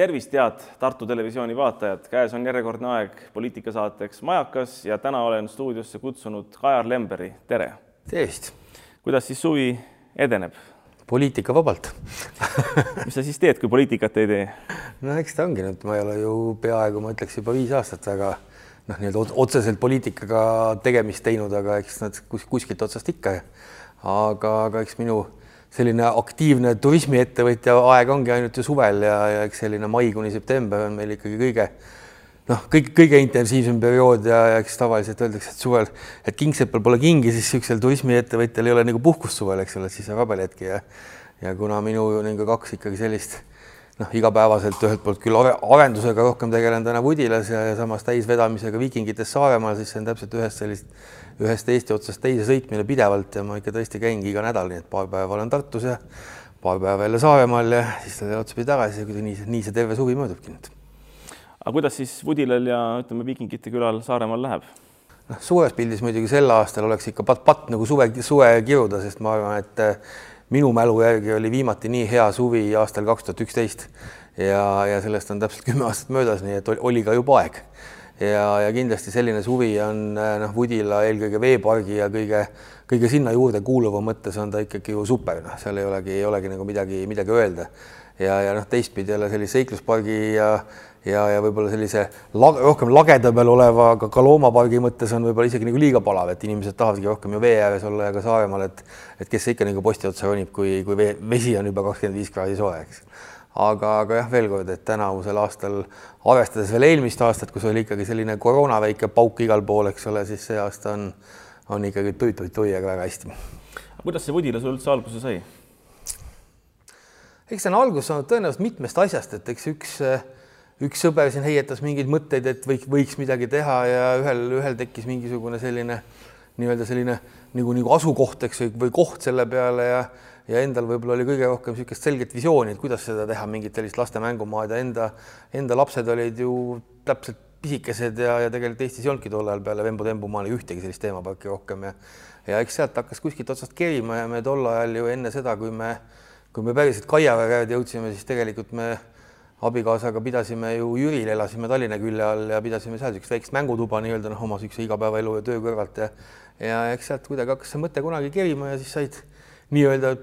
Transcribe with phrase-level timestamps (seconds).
[0.00, 5.98] tervist, head Tartu Televisiooni vaatajad, käes on järjekordne aeg poliitikasaateks Majakas ja täna olen stuudiosse
[6.00, 7.72] kutsunud Kajar Lemberi, tere.
[8.08, 8.48] tervist.
[9.02, 9.66] kuidas siis suvi
[10.16, 10.54] edeneb?
[11.06, 11.90] poliitikavabalt
[13.04, 14.46] mis sa siis teed, kui poliitikat ei tee?
[15.04, 16.32] no eks ta ongi nüüd, ma ei ole ju
[16.62, 18.30] peaaegu, ma ütleks juba viis aastat väga
[18.88, 20.42] noh, nii-öelda otseselt poliitikaga
[20.86, 23.36] tegemist teinud, aga eks nad kuskilt otsast ikka.
[24.00, 25.26] aga, aga eks minu
[25.70, 30.88] selline aktiivne turismiettevõtja aeg ongi ainult ju suvel ja, ja eks selline mai kuni september
[30.88, 31.68] on meil ikkagi kõige
[32.50, 35.86] noh, kõik kõige intensiivsem periood ja, ja eks tavaliselt öeldakse, et suvel,
[36.26, 40.10] et kingsepal pole kingi, siis niisugusel turismiettevõtjal ei ole nagu puhkust suvel, eks ole, siis
[40.10, 40.82] saab rabelhetki ja
[41.40, 43.38] ja kuna minu nagu kaks ikkagi sellist
[44.00, 49.32] noh, igapäevaselt ühelt poolt küll arendusega rohkem tegelen täna Vudilas ja, ja samas täisvedamisega Viikingites
[49.36, 50.90] Saaremaal, siis see on täpselt ühest sellist,
[51.40, 54.90] ühest Eesti otsast teise sõitmine pidevalt ja ma ikka tõesti käingi iga nädal, nii et
[54.90, 55.98] paar päeva olen Tartus ja
[56.62, 60.16] paar päeva jälle Saaremaal ja siis otsapidi tagasi ja kuidagi nii, nii see terve suvi
[60.18, 60.70] möödubki nüüd.
[61.60, 64.66] aga kuidas siis Vudilal ja ütleme, Viikingite külal Saaremaal läheb?
[65.28, 69.36] noh, suures pildis muidugi sel aastal oleks ikka patt-patt nagu suve, suve kiruda, sest ma
[69.36, 69.84] arvan, et
[70.50, 73.86] minu mälu järgi oli viimati nii hea suvi aastal kaks tuhat üksteist
[74.36, 77.60] ja, ja sellest on täpselt kümme aastat möödas, nii et oli ka juba aeg.
[78.20, 82.44] ja, ja kindlasti selline suvi on noh, Vudila eelkõige veepargi ja kõige,
[82.90, 86.26] kõige sinna juurde kuuluva mõttes on ta ikkagi ju super, noh, seal ei olegi, ei
[86.28, 87.70] olegi nagu midagi, midagi öelda.
[88.18, 90.52] ja, ja noh, teistpidi jälle sellise seikluspargi ja
[91.06, 92.04] ja, ja võib-olla sellise
[92.36, 96.32] lag, rohkem lageda peal oleva, aga ka loomapargi mõttes on võib-olla isegi nagu liiga palav,
[96.32, 98.82] et inimesed tahavadki rohkem ju vee ääres olla ja ka Saaremaal, et
[99.20, 102.32] et kes ikka nagu posti otsa ronib, kui, kui vee, vesi on juba kakskümmend viis
[102.32, 103.04] kraadi soe, eks.
[103.66, 105.78] aga, aga jah, veel kord, et tänavusel aastal,
[106.24, 110.26] arvestades veel eelmist aastat, kus oli ikkagi selline koroona väike pauk igal pool, eks ole,
[110.28, 111.08] siis see aasta on,
[111.72, 113.32] on ikkagi tui-tui-tui, aga väga hästi.
[114.02, 115.40] kuidas see Vudila sul üldse alguse sai?
[117.50, 120.22] eks see on alguse saanud tõenäoliselt mitmest asjast, et eks üks äh,
[120.84, 125.08] üks sõber siin heietas mingeid mõtteid, et võiks, võiks midagi teha ja ühel, ühel tekkis
[125.08, 126.00] mingisugune selline
[126.60, 127.16] nii-öelda selline
[127.56, 130.02] nagu, nagu asukoht, eks ju, või koht selle peale ja
[130.50, 134.00] ja endal võib-olla oli kõige rohkem niisugust selget visiooni, et kuidas seda teha, mingit sellist
[134.00, 135.06] laste mängumaad ja enda,
[135.54, 136.54] enda lapsed olid ju
[137.06, 141.50] täpselt pisikesed ja, ja tegelikult Eestis ei olnudki tol ajal peale Vembu-Tembumaal ühtegi sellist teemaparki
[141.52, 141.94] rohkem ja
[142.48, 145.70] ja eks sealt hakkas kuskilt otsast kerima ja me tol ajal ju enne seda, kui
[145.70, 145.92] me,
[146.56, 148.94] kui me päriselt Kaiaväe jõudsime, siis tegelikult me
[149.60, 154.32] abikaasaga pidasime ju Jüril, elasime Tallinna külje all ja pidasime seal niisugust väikest mängutuba nii-öelda
[154.32, 156.08] noh, oma niisuguse igapäevaelu ja töö kõrvalt ja
[156.60, 159.16] ja eks sealt kuidagi hakkas see mõte kunagi kerima ja siis said
[159.72, 160.14] nii-öelda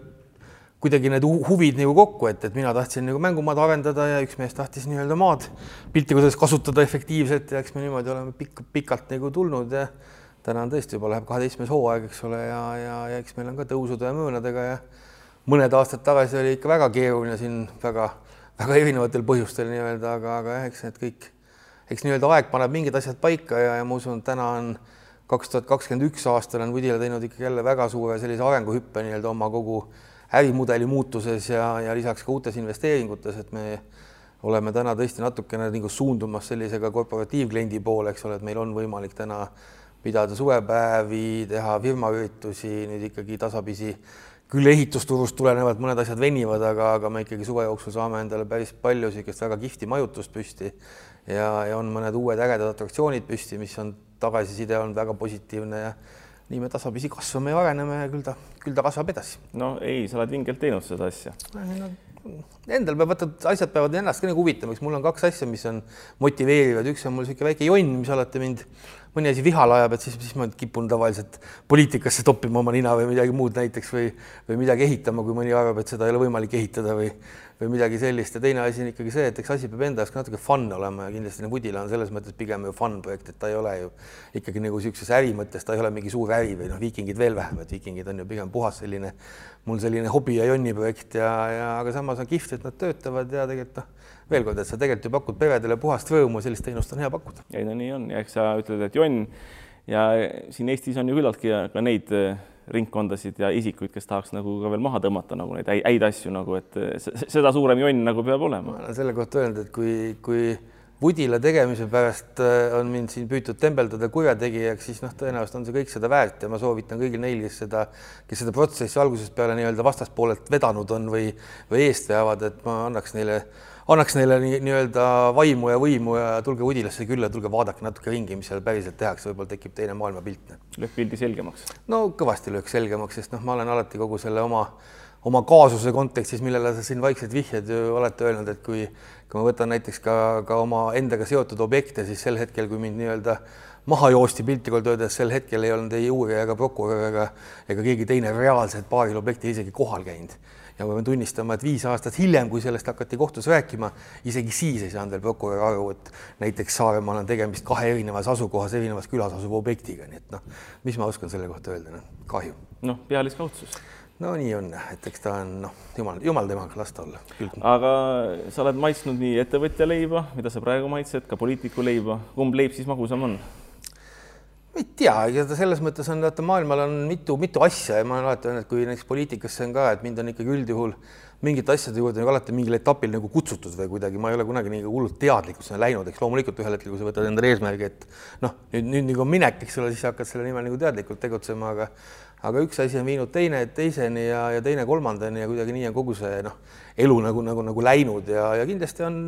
[0.81, 4.53] kuidagi need huvid nagu kokku, et, et mina tahtsin nagu mängumaad arendada ja üks mees
[4.57, 5.47] tahtis nii-öelda maad
[5.93, 9.87] piltlikult öeldes kasutada efektiivselt ja eks me niimoodi oleme pikk, pikalt nagu tulnud ja
[10.45, 13.57] täna on tõesti juba läheb kaheteistkümnes hooaeg, eks ole, ja, ja, ja eks meil on
[13.57, 14.77] ka tõusude ja möönadega ja
[15.49, 18.11] mõned aastad tagasi oli ikka väga keeruline siin väga
[18.57, 21.27] väga erinevatel põhjustel nii-öelda, aga, aga jah, eks need kõik,
[21.93, 24.71] eks nii-öelda aeg paneb mingid asjad paika ja, ja ma usun, täna on
[25.29, 29.29] kaks tuhat kakskümmend üks aastal on Võdila teinud ikkagi jälle väga suure sellise arenguhüppe nii-öelda
[29.29, 29.81] oma kogu
[30.37, 33.65] ärimudeli muutuses ja, ja lisaks ka uutes investeeringutes, et me
[34.47, 38.73] oleme täna tõesti natukene nagu suundumas sellise ka korporatiivkliendi poole, eks ole, et meil on
[38.75, 39.43] võimalik täna
[40.03, 43.93] pidada suvepäevi, teha firmaüritusi nüüd ikkagi tasapisi
[44.51, 48.71] küll ehitusturust tulenevalt mõned asjad venivad, aga, aga me ikkagi suve jooksul saame endale päris
[48.71, 50.71] palju niisugust väga kihvti majutust püsti
[51.27, 53.91] ja, ja on mõned uued ägedad atraktsioonid püsti, mis on
[54.23, 55.93] tagasiside olnud väga positiivne ja
[56.47, 59.41] nii me tasapisi kasvame ja areneme ja küll ta, küll ta kasvab edasi.
[59.59, 61.95] no ei, sa oled vingelt teinud seda asja no,.
[62.67, 65.61] Endal peab, vaata, asjad peavad ennast ka nagu huvitama, eks mul on kaks asja, mis
[65.69, 65.77] on
[66.19, 68.63] motiveerivad, üks on mul niisugune väike jonn, mis alati mind
[69.17, 73.09] mõni asi vihale ajab, et siis, siis ma kipun tavaliselt poliitikasse toppima oma nina või
[73.11, 74.07] midagi muud näiteks või,
[74.49, 77.09] või midagi ehitama, kui mõni arvab, et seda ei ole võimalik ehitada või,
[77.59, 78.37] või midagi sellist.
[78.37, 80.67] Ja teine asi on ikkagi see, et eks asi peab enda jaoks ka natuke fun
[80.77, 83.57] olema ja kindlasti nagu Woodil on selles mõttes pigem ju fun projekt, et ta ei
[83.57, 83.91] ole ju
[84.41, 87.37] ikkagi nagu niisuguses äri mõttes, ta ei ole mingi suur äri või noh, viikingid veel
[87.37, 89.13] vähem, et viikingid on ju pigem puhas selline,
[89.67, 93.33] mul selline hobi ja jonni projekt ja, ja aga samas on kihvt, et nad töötavad
[93.33, 93.93] ja tegelikult noh
[94.31, 97.47] veel kord, et sa tegelikult ju pakud peredele puhast rõõmu, sellist teenust on hea pakkuda.
[97.53, 99.25] ei no nii on ja eks sa ütled, et jonn
[99.87, 100.09] ja
[100.53, 102.39] siin Eestis on ju küllaltki ka neid äh,
[102.75, 106.57] ringkondasid ja isikuid, kes tahaks nagu ka veel maha tõmmata nagu neid häid asju nagu,
[106.59, 106.97] et äh,
[107.27, 108.73] seda suurem jonn nagu peab olema.
[108.73, 109.93] ma olen selle kohta öelnud, et kui,
[110.23, 110.57] kui
[110.97, 115.75] Vudila tegemise pärast äh, on mind siin püütud tembeldada kurjategijaks, siis noh, tõenäoliselt on see
[115.75, 117.83] kõik seda väärt ja ma soovitan kõigil neil, kes seda,
[118.25, 121.27] kes seda protsessi algusest peale nii-öelda vastaspoolelt vedanud on või,
[121.69, 123.43] või eest veavad, et ma annaks neile
[123.87, 128.35] annaks neile nii-öelda nii vaimu ja võimu ja tulge Udilasse külla, tulge vaadake natuke ringi,
[128.35, 130.55] mis seal päriselt tehakse, võib-olla tekib teine maailmapilt.
[130.77, 131.63] lööb pildi selgemaks?
[131.91, 134.65] no kõvasti lööks selgemaks, sest noh, ma olen alati kogu selle oma,
[135.27, 138.83] oma kaasuse kontekstis, millele sa siin vaikselt vihjed ju olete öelnud, et kui,
[139.31, 140.17] kui ma võtan näiteks ka,
[140.47, 143.39] ka oma endaga seotud objekte, siis sel hetkel, kui mind nii-öelda
[143.87, 147.29] maha joosti piltlikult öeldes, sel hetkel ei olnud ei uurija ega prokurör ega,
[147.71, 150.35] ega keegi teine reaalselt paaril objektil isegi kohal käinud
[150.77, 153.91] ja ma pean tunnistama, et viis aastat hiljem, kui sellest hakati kohtus rääkima,
[154.29, 156.11] isegi siis ei saanud veel prokurör aru, et
[156.43, 160.45] näiteks Saaremaal on tegemist kahe erinevas asukohas, erinevas külas asuva objektiga, nii et noh,
[160.85, 162.55] mis ma oskan selle kohta öelda, noh, kahju.
[162.87, 163.79] noh, pealiskaudsus
[164.19, 167.21] no nii on, et eks ta on noh, jumal, jumal temaga las ta olla.
[167.73, 167.91] aga
[168.53, 172.73] sa oled maitsnud nii ettevõtja leiba, mida sa praegu maitsed, ka poliitiku leiba, kumb leib
[172.77, 173.37] siis magusam on?
[174.77, 178.19] Ma ei tea, ega ta selles mõttes on, vaata maailmal on mitu-mitu asja ja ma
[178.19, 180.93] olen alati öelnud, et kui näiteks poliitikasse on ka, et mind on ikkagi üldjuhul
[181.47, 184.73] mingite asjade juurde nagu alati mingil etapil nagu kutsutud või kuidagi, ma ei ole kunagi
[184.73, 188.07] nii hullult teadlikult sinna läinud, eks loomulikult ühel hetkel, kui sa võtad endale eesmärgi, et
[188.45, 191.91] noh, nüüd nüüd nagu minek, eks ole, siis hakkad selle nimel nagu teadlikult tegutsema, aga
[192.45, 195.95] aga üks asi on viinud teine teiseni ja, ja teine kolmandani ja kuidagi nii on
[195.95, 196.59] kogu see noh,
[197.01, 199.23] elu nagu, nagu, nagu läinud ja, ja kindlasti on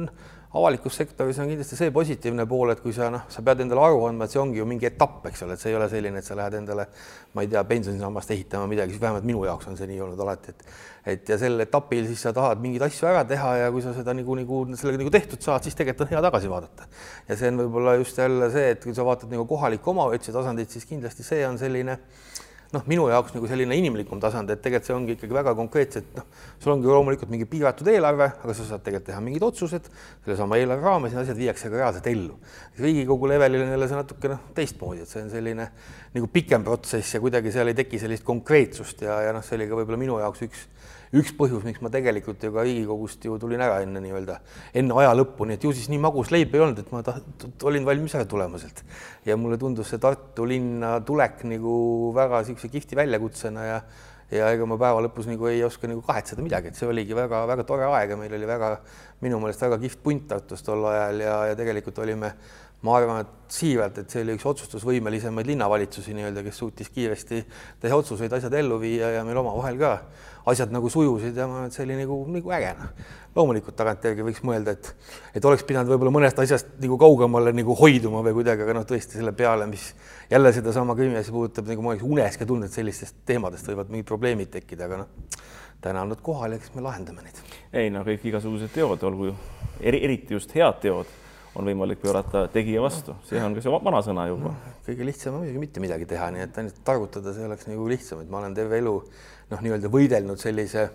[0.54, 4.00] avalikus sektoris on kindlasti see positiivne pool, et kui sa noh, sa pead endale aru
[4.08, 6.26] andma, et see ongi ju mingi etapp, eks ole, et see ei ole selline, et
[6.26, 6.88] sa lähed endale,
[7.36, 10.56] ma ei tea, pensionisammast ehitama midagi, siis vähemalt minu jaoks on see nii olnud alati,
[10.56, 10.72] et
[11.10, 14.14] et ja sel etapil siis sa tahad mingeid asju ära teha ja kui sa seda
[14.14, 16.90] nagu, nagu sellega nagu tehtud saad, siis tegelikult on hea tagasi vaadata.
[17.30, 20.70] ja see on võib-olla just jälle see, et kui sa vaatad nagu kohaliku omavalitsuse tasandit,
[20.76, 21.98] siis kindlasti see on selline
[22.74, 26.28] noh, minu jaoks nagu selline inimlikum tasand, et tegelikult see ongi ikkagi väga konkreetselt, noh,
[26.62, 29.90] sul ongi loomulikult mingi piiratud eelarve, aga sa saad tegelikult teha mingid otsused
[30.26, 32.38] sellesama eelarve raames ja asjad viiakse ka reaalselt ellu.
[32.80, 35.70] riigikogu levelil on jälle see natuke noh, teistmoodi, et see on selline
[36.14, 39.70] nagu pikem protsess ja kuidagi seal ei teki sellist konkreetsust ja, ja noh, see oli
[39.70, 40.68] ka võib-olla minu jaoks üks
[41.16, 44.36] üks põhjus, miks ma tegelikult ju ka Riigikogust ju tulin ära enne nii-öelda,
[44.78, 47.48] enne aja lõppu, nii et ju siis nii magus leib ei olnud, et ma taht-,
[47.66, 48.84] olin valmis ära tulema sealt.
[49.26, 53.82] ja mulle tundus see Tartu linna tulek nagu väga niisuguse kihvti väljakutsena ja
[54.30, 57.66] ja ega ma päeva lõpus nagu ei oska nagu kahetseda midagi, et see oligi väga-väga
[57.66, 58.76] tore aeg ja meil oli väga,
[59.26, 62.36] minu meelest väga kihvt punt Tartus tol ajal ja, ja tegelikult olime
[62.86, 67.42] ma arvan, et siiralt, et see oli üks otsustusvõimelisemaid linnavalitsusi nii-öelda, kes suutis kiiresti
[67.82, 69.96] teha otsuseid, asjad ellu viia ja meil omavahel ka
[70.52, 72.90] asjad nagu sujusid ja ma arvan, et see oli nagu, nagu äge noh.
[73.36, 74.90] loomulikult tagantjärgi võiks mõelda, et,
[75.38, 79.20] et oleks pidanud võib-olla mõnest asjast nagu kaugemale nagu hoiduma või kuidagi, aga noh, tõesti
[79.20, 79.92] selle peale, mis
[80.32, 84.52] jälle sedasama Krimmi asja puudutab, nagu ma oleks uneski tundnud, sellistest teemadest võivad mingid probleemid
[84.58, 85.40] tekkida, aga noh,
[85.82, 87.40] täna on nad kohal ja eks me lahendame neid.
[87.74, 89.32] ei no kõik igasugused teod, olgu
[89.80, 91.18] eri, eriti just head teod
[91.58, 94.74] on võimalik pöörata tegija vastu, see on ka see vanasõna juba no,.
[94.86, 98.24] kõige lihtsam on muidugi mitte midagi teha, nii et ainult targutada, see oleks nagu lihtsam,
[98.24, 98.96] et ma olen terve elu
[99.50, 100.90] noh, nii-öelda võidelnud sellise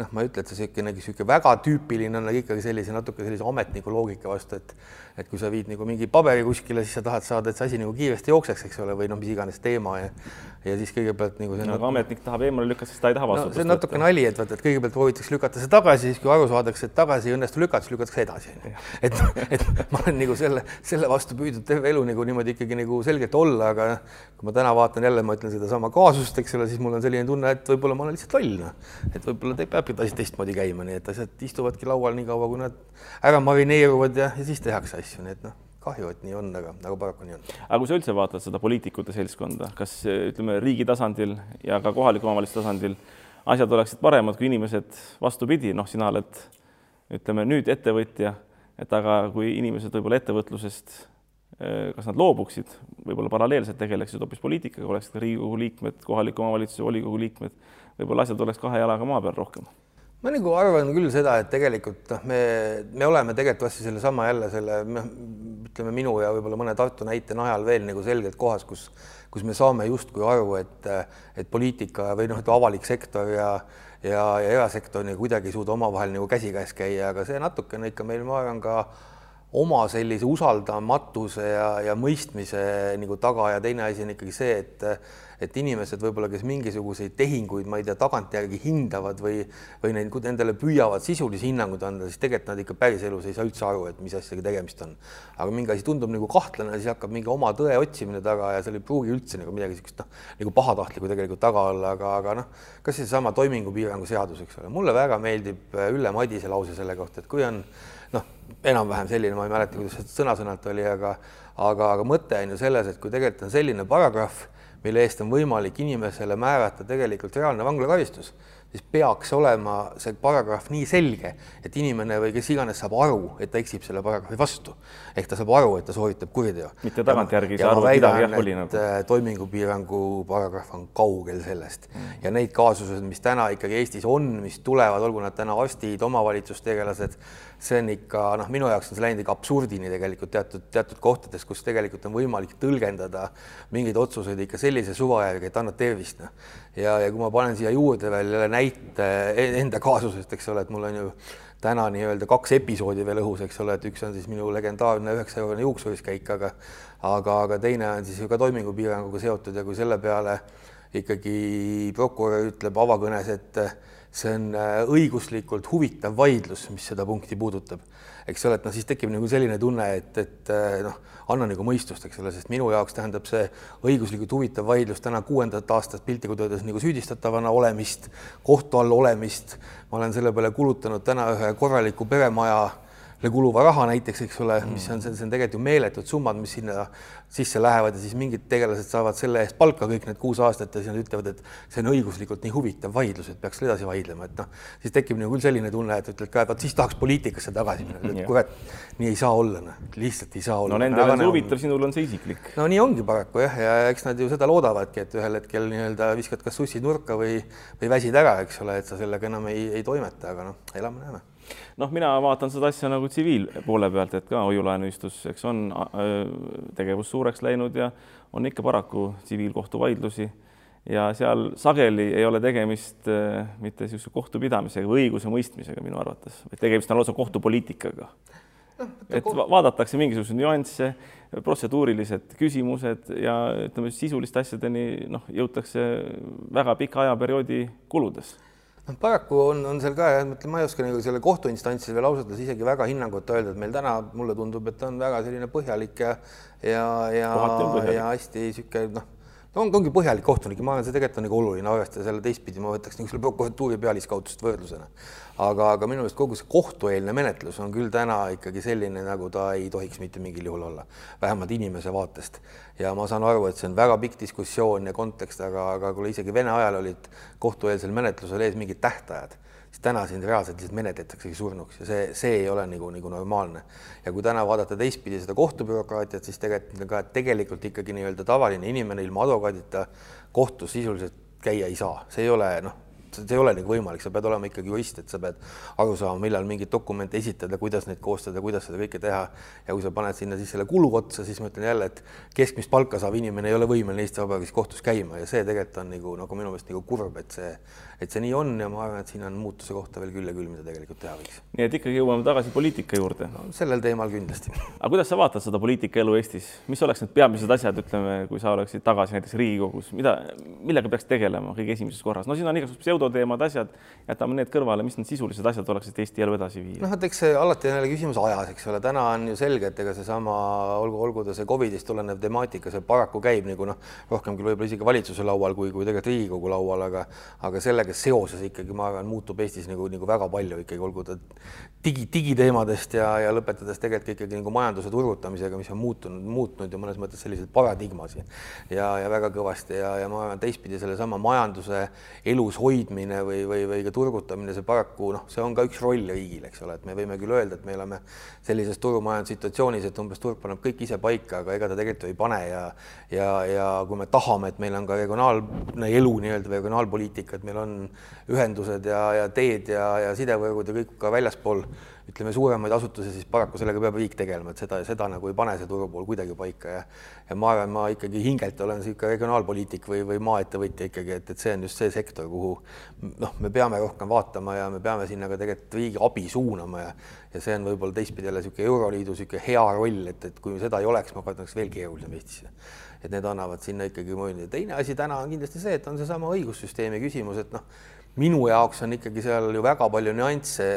[0.00, 3.26] noh, ma ei ütle, et see niisugune, niisugune väga tüüpiline on, aga ikkagi sellise natuke
[3.26, 4.76] sellise ametniku loogika vastu, et
[5.20, 7.80] et kui sa viid nagu mingi paberi kuskile, siis sa tahad saada, et see asi
[7.80, 10.08] nagu kiiresti jookseks, eks ole, või noh, mis iganes teema ja
[10.62, 13.26] ja siis kõigepealt nagu see no, aga ametnik tahab eemale lükata, sest ta ei taha
[13.26, 16.20] vastutust no, see on natuke nali, et vaata, et kõigepealt proovitakse lükata see tagasi, siis
[16.22, 18.54] kui aru saadakse, et tagasi ei õnnestu lükata, siis lükatakse edasi.
[19.08, 19.18] et,
[19.58, 23.34] et ma olen nagu selle, selle vastu püüdnud terve elu nagu niimoodi ikkagi nagu selgelt
[23.40, 23.88] olla, aga
[24.38, 27.26] kui ma täna vaatan jälle, ma ütlen sedasama kaasust, eks ole, siis mul on selline
[27.26, 28.94] tunne, et võib-olla ma olen lihtsalt loll, noh.
[29.10, 32.62] et võib-olla te peabki asi teistmoodi käima, nii et asjad istuvadki laual nii kaua, kui
[32.62, 32.78] nad
[33.24, 36.74] ära marineeruvad ja, ja siis tehakse asju, nii et noh kahju, et nii on, aga,
[36.78, 37.42] aga paraku nii on.
[37.66, 41.34] aga kui sa üldse vaatad seda poliitikute seltskonda, kas ütleme riigi tasandil
[41.66, 42.94] ja ka kohaliku omavalitsuse tasandil
[43.50, 46.42] asjad oleksid paremad, kui inimesed vastupidi, noh, sina oled
[47.18, 48.36] ütleme nüüd ettevõtja,
[48.80, 50.94] et aga kui inimesed võib-olla ettevõtlusest,
[51.58, 52.70] eh, kas nad loobuksid,
[53.02, 57.58] võib-olla paralleelselt tegeleksid hoopis poliitikaga, oleksid ka Riigikogu liikmed, kohaliku omavalitsuse volikogu liikmed,
[58.00, 59.68] võib-olla asjad oleks kahe jalaga maa peal rohkem.
[60.22, 62.42] Ma nagu arvan küll seda, et tegelikult noh, me,
[62.94, 65.08] me oleme tegelikult vast sellesama jälle selle noh,
[65.66, 68.86] ütleme minu ja võib-olla mõne Tartu näite najal veel nagu selgelt kohas, kus,
[69.34, 70.86] kus me saame justkui aru, et,
[71.34, 73.56] et poliitika või noh, et avalik sektor ja
[74.02, 78.06] ja, ja erasektor nagu kuidagi ei suuda omavahel nagu käsikäes käia, aga see natukene ikka
[78.06, 78.76] meil, ma arvan, ka
[79.58, 82.62] oma sellise usaldamatuse ja, ja mõistmise
[83.00, 84.86] nagu taga ja teine asi on ikkagi see, et
[85.42, 89.42] et inimesed võib-olla, kes mingisuguseid tehinguid, ma ei tea, tagantjärgi hindavad või,
[89.82, 93.66] või neid, nendele püüavad sisulisi hinnanguid anda, siis tegelikult nad ikka päriselus ei saa üldse
[93.66, 94.94] aru, et mis asjaga tegemist on.
[95.36, 98.78] aga mingi asi tundub nagu kahtlane, siis hakkab mingi oma tõe otsimine taga ja seal
[98.78, 102.52] ei pruugi üldse nagu midagi niisugust noh, nagu pahatahtlikku tegelikult taga olla, aga, aga noh,
[102.86, 107.22] kas seesama toimingupiirangu seadus, eks ole, mulle väga meeldib äh, Ülle Madise lause selle kohta,
[107.22, 107.62] et kui on
[108.12, 108.26] noh,
[108.64, 111.16] enam-vähem selline, ma ei mäleta, kuidas see sõna-sõnalt oli, aga
[111.56, 114.46] aga, aga mõte on ju selles, et kui tegelikult on selline paragrahv,
[114.82, 118.32] mille eest on võimalik inimesele määrata tegelikult reaalne vanglakaristus,
[118.72, 123.52] siis peaks olema see paragrahv nii selge, et inimene või kes iganes saab aru, et
[123.52, 124.74] ta eksib selle paragrahvi vastu.
[125.16, 126.70] ehk ta saab aru, et ta sooritab kuriteo.
[126.82, 128.80] mitte tagantjärgi ei saa aru, et midagi jah oli nagu.
[128.80, 132.18] Äh, toimingupiirangu paragrahv on kaugel sellest mm.
[132.24, 137.18] ja neid kaasuseid, mis täna ikkagi Eestis on, mis tulevad, olgu nad täna arstid, omavalitsustegelased,
[137.62, 141.44] see on ikka noh, minu jaoks on see läinud ikka absurdini tegelikult teatud, teatud kohtades,
[141.46, 143.28] kus tegelikult on võimalik tõlgendada
[143.74, 146.32] mingeid otsuseid ikka sellise suva järgi, et annad tervist noh.
[146.76, 150.64] Ja, ja kui ma panen siia juurde veel jälle näite e-, enda kaasusest, eks ole,
[150.64, 151.10] et mul on ju
[151.62, 155.42] täna nii-öelda kaks episoodi veel õhus, eks ole, et üks on siis minu legendaarne üheksa
[155.44, 156.50] eurone juuksuriskäik, aga
[157.02, 160.36] aga, aga teine on siis ju ka toimingupiiranguga seotud ja kui selle peale
[160.98, 163.60] ikkagi prokurör ütleb avakõnes, et
[164.12, 167.80] see on äh, õiguslikult huvitav vaidlus, mis seda punkti puudutab,
[168.28, 170.98] eks ole, et noh, siis tekib nagu selline tunne, et, et äh, noh,
[171.32, 173.44] anna nagu mõistust, eks ole, sest minu jaoks tähendab see
[173.86, 178.10] õiguslikult huvitav vaidlus täna kuuendat aastat piltlikult öeldes nagu süüdistatavana olemist,
[178.46, 179.56] kohtu all olemist.
[179.90, 182.70] ma olen selle peale kulutanud täna ühe korraliku peremaja
[183.30, 186.86] kuluva raha näiteks, eks ole, mis on, see on tegelikult ju meeletud summad, mis sinna
[187.32, 190.82] sisse lähevad ja siis mingid tegelased saavad selle eest palka kõik need kuus aastat ja
[190.82, 194.42] siis nad ütlevad, et see on õiguslikult nii huvitav vaidlus, et peaks edasi vaidlema, et
[194.42, 194.50] noh,
[194.82, 197.88] siis tekib nagu küll selline tunne, et ütled ka, et vot siis tahaks poliitikasse tagasi
[197.88, 198.52] minna, et kurat,
[198.98, 200.76] nii ei saa olla, noh, lihtsalt ei saa olla.
[200.76, 202.52] no nendele on see huvitav, sinul on see isiklik.
[202.60, 206.12] no nii ongi paraku jah, ja eks nad ju seda loodavadki, et ühel hetkel nii-öelda
[206.20, 207.38] viskad kas sussid nurka või,
[207.80, 211.31] või väsid ära, eks ole, et sa sellega enam ei, ei toimeta, aga noh, elame-näeme
[211.80, 215.64] noh, mina vaatan seda asja nagu tsiviilpoole pealt, et ka hoiulaenuistus, eks on
[216.78, 217.90] tegevus suureks läinud ja
[218.32, 220.28] on ikka paraku tsiviilkohtuvaidlusi
[220.90, 223.08] ja seal sageli ei ole tegemist
[223.62, 228.08] mitte niisuguse kohtupidamisega või õigusemõistmisega minu arvates, vaid tegemist on lausa kohtupoliitikaga
[228.78, 228.88] no,.
[229.10, 230.92] et vaadatakse mingisuguseid nüansse,
[231.44, 233.36] protseduurilised küsimused ja
[233.68, 235.84] ütleme, sisuliste asjadeni noh, jõutakse
[236.52, 238.34] väga pika ajaperioodi kuludes
[238.88, 242.08] noh, paraku on, on seal ka jah, mõtlen, ma ei oska nagu selle kohtuinstantsil veel
[242.08, 245.50] ausalt öeldes isegi väga hinnangut öelda, et meil täna mulle tundub, et on väga selline
[245.52, 246.16] põhjalik ja
[246.62, 246.84] ja,
[247.14, 247.32] ja,
[247.90, 249.11] ja hästi sihuke noh
[249.54, 252.22] no on, ongi põhjalik kohtunik ja ma arvan, see tegelikult on nagu oluline arvestada selle
[252.24, 254.88] teistpidi, ma võtaks nagu selle prokuratuuri pealiskaudselt võrdlusena.
[255.44, 259.50] aga, aga minu meelest kogu see kohtueelne menetlus on küll täna ikkagi selline, nagu ta
[259.58, 260.86] ei tohiks mitte mingil juhul olla,
[261.20, 262.40] vähemalt inimese vaatest.
[262.78, 266.10] ja ma saan aru, et see on väga pikk diskussioon ja kontekst, aga, aga kui
[266.10, 269.36] isegi Vene ajal olid kohtueelsel menetlusel ees mingid tähtajad
[269.72, 273.64] siis täna sind reaalselt lihtsalt menetletaksegi surnuks ja see, see ei ole nagu, nagu normaalne.
[274.04, 279.02] ja kui täna vaadata teistpidi seda kohtubürokraatiat, siis tegelikult ka tegelikult ikkagi nii-öelda tavaline inimene
[279.02, 279.86] ilma advokaadita
[280.32, 282.81] kohtus sisuliselt käia ei saa, see ei ole noh
[283.18, 285.38] see ei ole nagu võimalik, sa pead olema ikkagi jurist, et sa pead
[285.82, 289.22] aru saama, millal mingeid dokumente esitada, kuidas neid koostada, kuidas seda kõike teha.
[289.66, 292.02] ja kui sa paned sinna siis selle kulu otsa, siis ma ütlen jälle, et
[292.36, 295.90] keskmist palka saav inimene ei ole võimeline Eesti Vabariigis kohtus käima ja see tegelikult on
[295.92, 297.50] nagu nagu minu meelest nagu kurb, et see,
[298.02, 300.34] et see nii on ja ma arvan, et siin on muutuse kohta veel küll ja
[300.36, 301.40] küll, mida tegelikult teha võiks.
[301.58, 303.46] nii et ikkagi jõuame tagasi poliitika juurde no,.
[303.56, 304.52] sellel teemal kindlasti.
[304.54, 308.54] aga kuidas sa vaatad seda poliitikaelu Eestis, mis oleks need peamised asjad, ütleme, kui sa
[308.56, 310.16] oleksid tagasi näiteks Riigikogus, mida,
[310.62, 312.28] millega peaks tegelema kõige esimeses korras?
[312.30, 313.72] no siin on igasugused pseudoteemad, asjad,
[314.06, 316.80] jätame need kõrvale, mis need sisulised asjad oleksid Eesti elu edasi viia?
[316.82, 319.70] noh, et eks see alati on jälle küsimus ajas, eks ole, täna on ju selge,
[319.72, 320.34] et ega seesama
[320.82, 323.78] olgu, olgu ta see Covidist tulenev temaatika, see paraku käib nagu noh,
[324.10, 327.04] rohkem küll võib-olla isegi valitsuse laual kui, kui tegelikult Riigikogu laual, aga
[327.48, 331.18] aga sellega seoses ikkagi ma arvan, muutub Eestis nagu, nagu väga palju ikkagi, olgu ta
[331.84, 336.80] digi, digiteemadest ja, ja lõpetades tegelikult ikkagi nagu majanduse turgutamisega, mis on muutunud, muutnud ja
[336.80, 338.22] mõnes mõttes selliseid paradigmasid
[338.70, 341.86] ja, ja väga kõvasti ja, ja ma arvan, teistpidi sellesama majanduse
[342.28, 342.58] elus
[342.92, 346.44] hoidmine või, või, või ka turgutamine, see paraku noh, see on ka üks roll riigil,
[346.46, 348.00] eks ole, et me võime küll öelda, et me oleme
[348.44, 352.40] sellises turumajandussituatsioonis, et umbes turg paneb kõik ise paika, aga ega ta tegelikult ei pane
[352.48, 352.62] ja
[353.12, 357.62] ja, ja kui me tahame, et meil on ka regionaalne elu nii-öelda regionaalpoliitika, et meil
[357.62, 357.74] on
[358.32, 361.64] ühendused ja, ja teed ja, ja sidevõrgud ja kõik ka väljaspool
[362.10, 365.54] ütleme, suuremaid asutusi, siis paraku sellega peab riik tegelema, et seda, seda nagu ei pane
[365.58, 366.82] see turupool kuidagi paika ja
[367.28, 371.42] ja ma arvan, ma ikkagi hingelt olen niisugune regionaalpoliitik või, või maaettevõtja ikkagi, et, et
[371.42, 372.56] see on just see sektor, kuhu
[373.22, 376.94] noh, me peame rohkem vaatama ja me peame sinna ka tegelikult riigi abi suunama ja
[377.32, 380.82] ja see on võib-olla teistpidi jälle niisugune Euroliidu niisugune hea roll, et, et kui seda
[380.82, 382.50] ei oleks, ma kardan, oleks veel keerulisem Eestisse.
[383.02, 384.48] et need annavad sinna ikkagi mõju.
[384.50, 387.64] teine asi täna on kindlasti see, et on seesama õigussüsteemi küsimus, et noh,
[388.20, 390.68] minu jaoks on ikkagi seal ju väga palju nüansse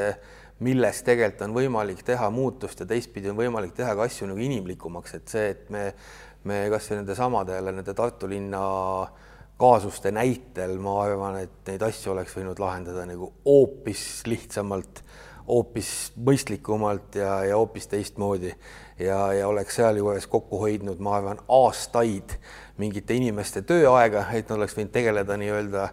[0.64, 5.18] milles tegelikult on võimalik teha muutust ja teistpidi on võimalik teha ka asju nagu inimlikumaks,
[5.18, 5.90] et see, et me,
[6.48, 8.62] me kasvõi nende samade jälle nende Tartu linna
[9.60, 15.00] kaasuste näitel, ma arvan, et neid asju oleks võinud lahendada nagu hoopis lihtsamalt,
[15.48, 18.52] hoopis mõistlikumalt ja, ja hoopis teistmoodi.
[19.00, 22.38] Ja, ja oleks sealjuures kokku hoidnud, ma arvan, aastaid
[22.80, 25.90] mingite inimeste tööaega, et nad oleks võinud tegeleda nii-öelda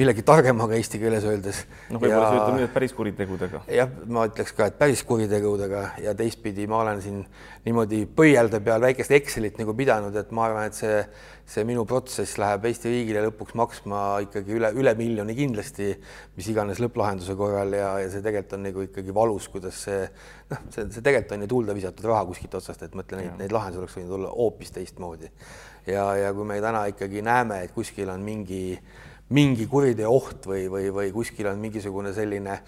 [0.00, 1.64] millegi targemaga eesti keeles öeldes.
[1.90, 3.62] noh, võib-olla sa ütled nüüd, päris kuritegudega.
[3.74, 7.18] jah, ma ütleks ka, et päris kuritegudega ja teistpidi ma olen siin
[7.66, 11.02] niimoodi põielde peal väikest Excelit nagu pidanud, et ma arvan, et see,
[11.50, 15.90] see minu protsess läheb Eesti riigile lõpuks maksma ikkagi üle, üle miljoni kindlasti,
[16.38, 20.64] mis iganes lõpplahenduse korral ja, ja see tegelikult on nagu ikkagi valus, kuidas see noh,
[20.72, 23.84] see, see tegelikult on ju tuulde visatud raha kuskilt otsast, et mõtle neid, neid lahendusi
[23.84, 25.28] oleks võinud olla hoopis teistmoodi.
[25.90, 28.64] ja, ja kui me täna ikkagi näeme, et kuskil on mingi
[29.36, 32.60] mingi kuriteo oht või, või, või kuskil on mingisugune selline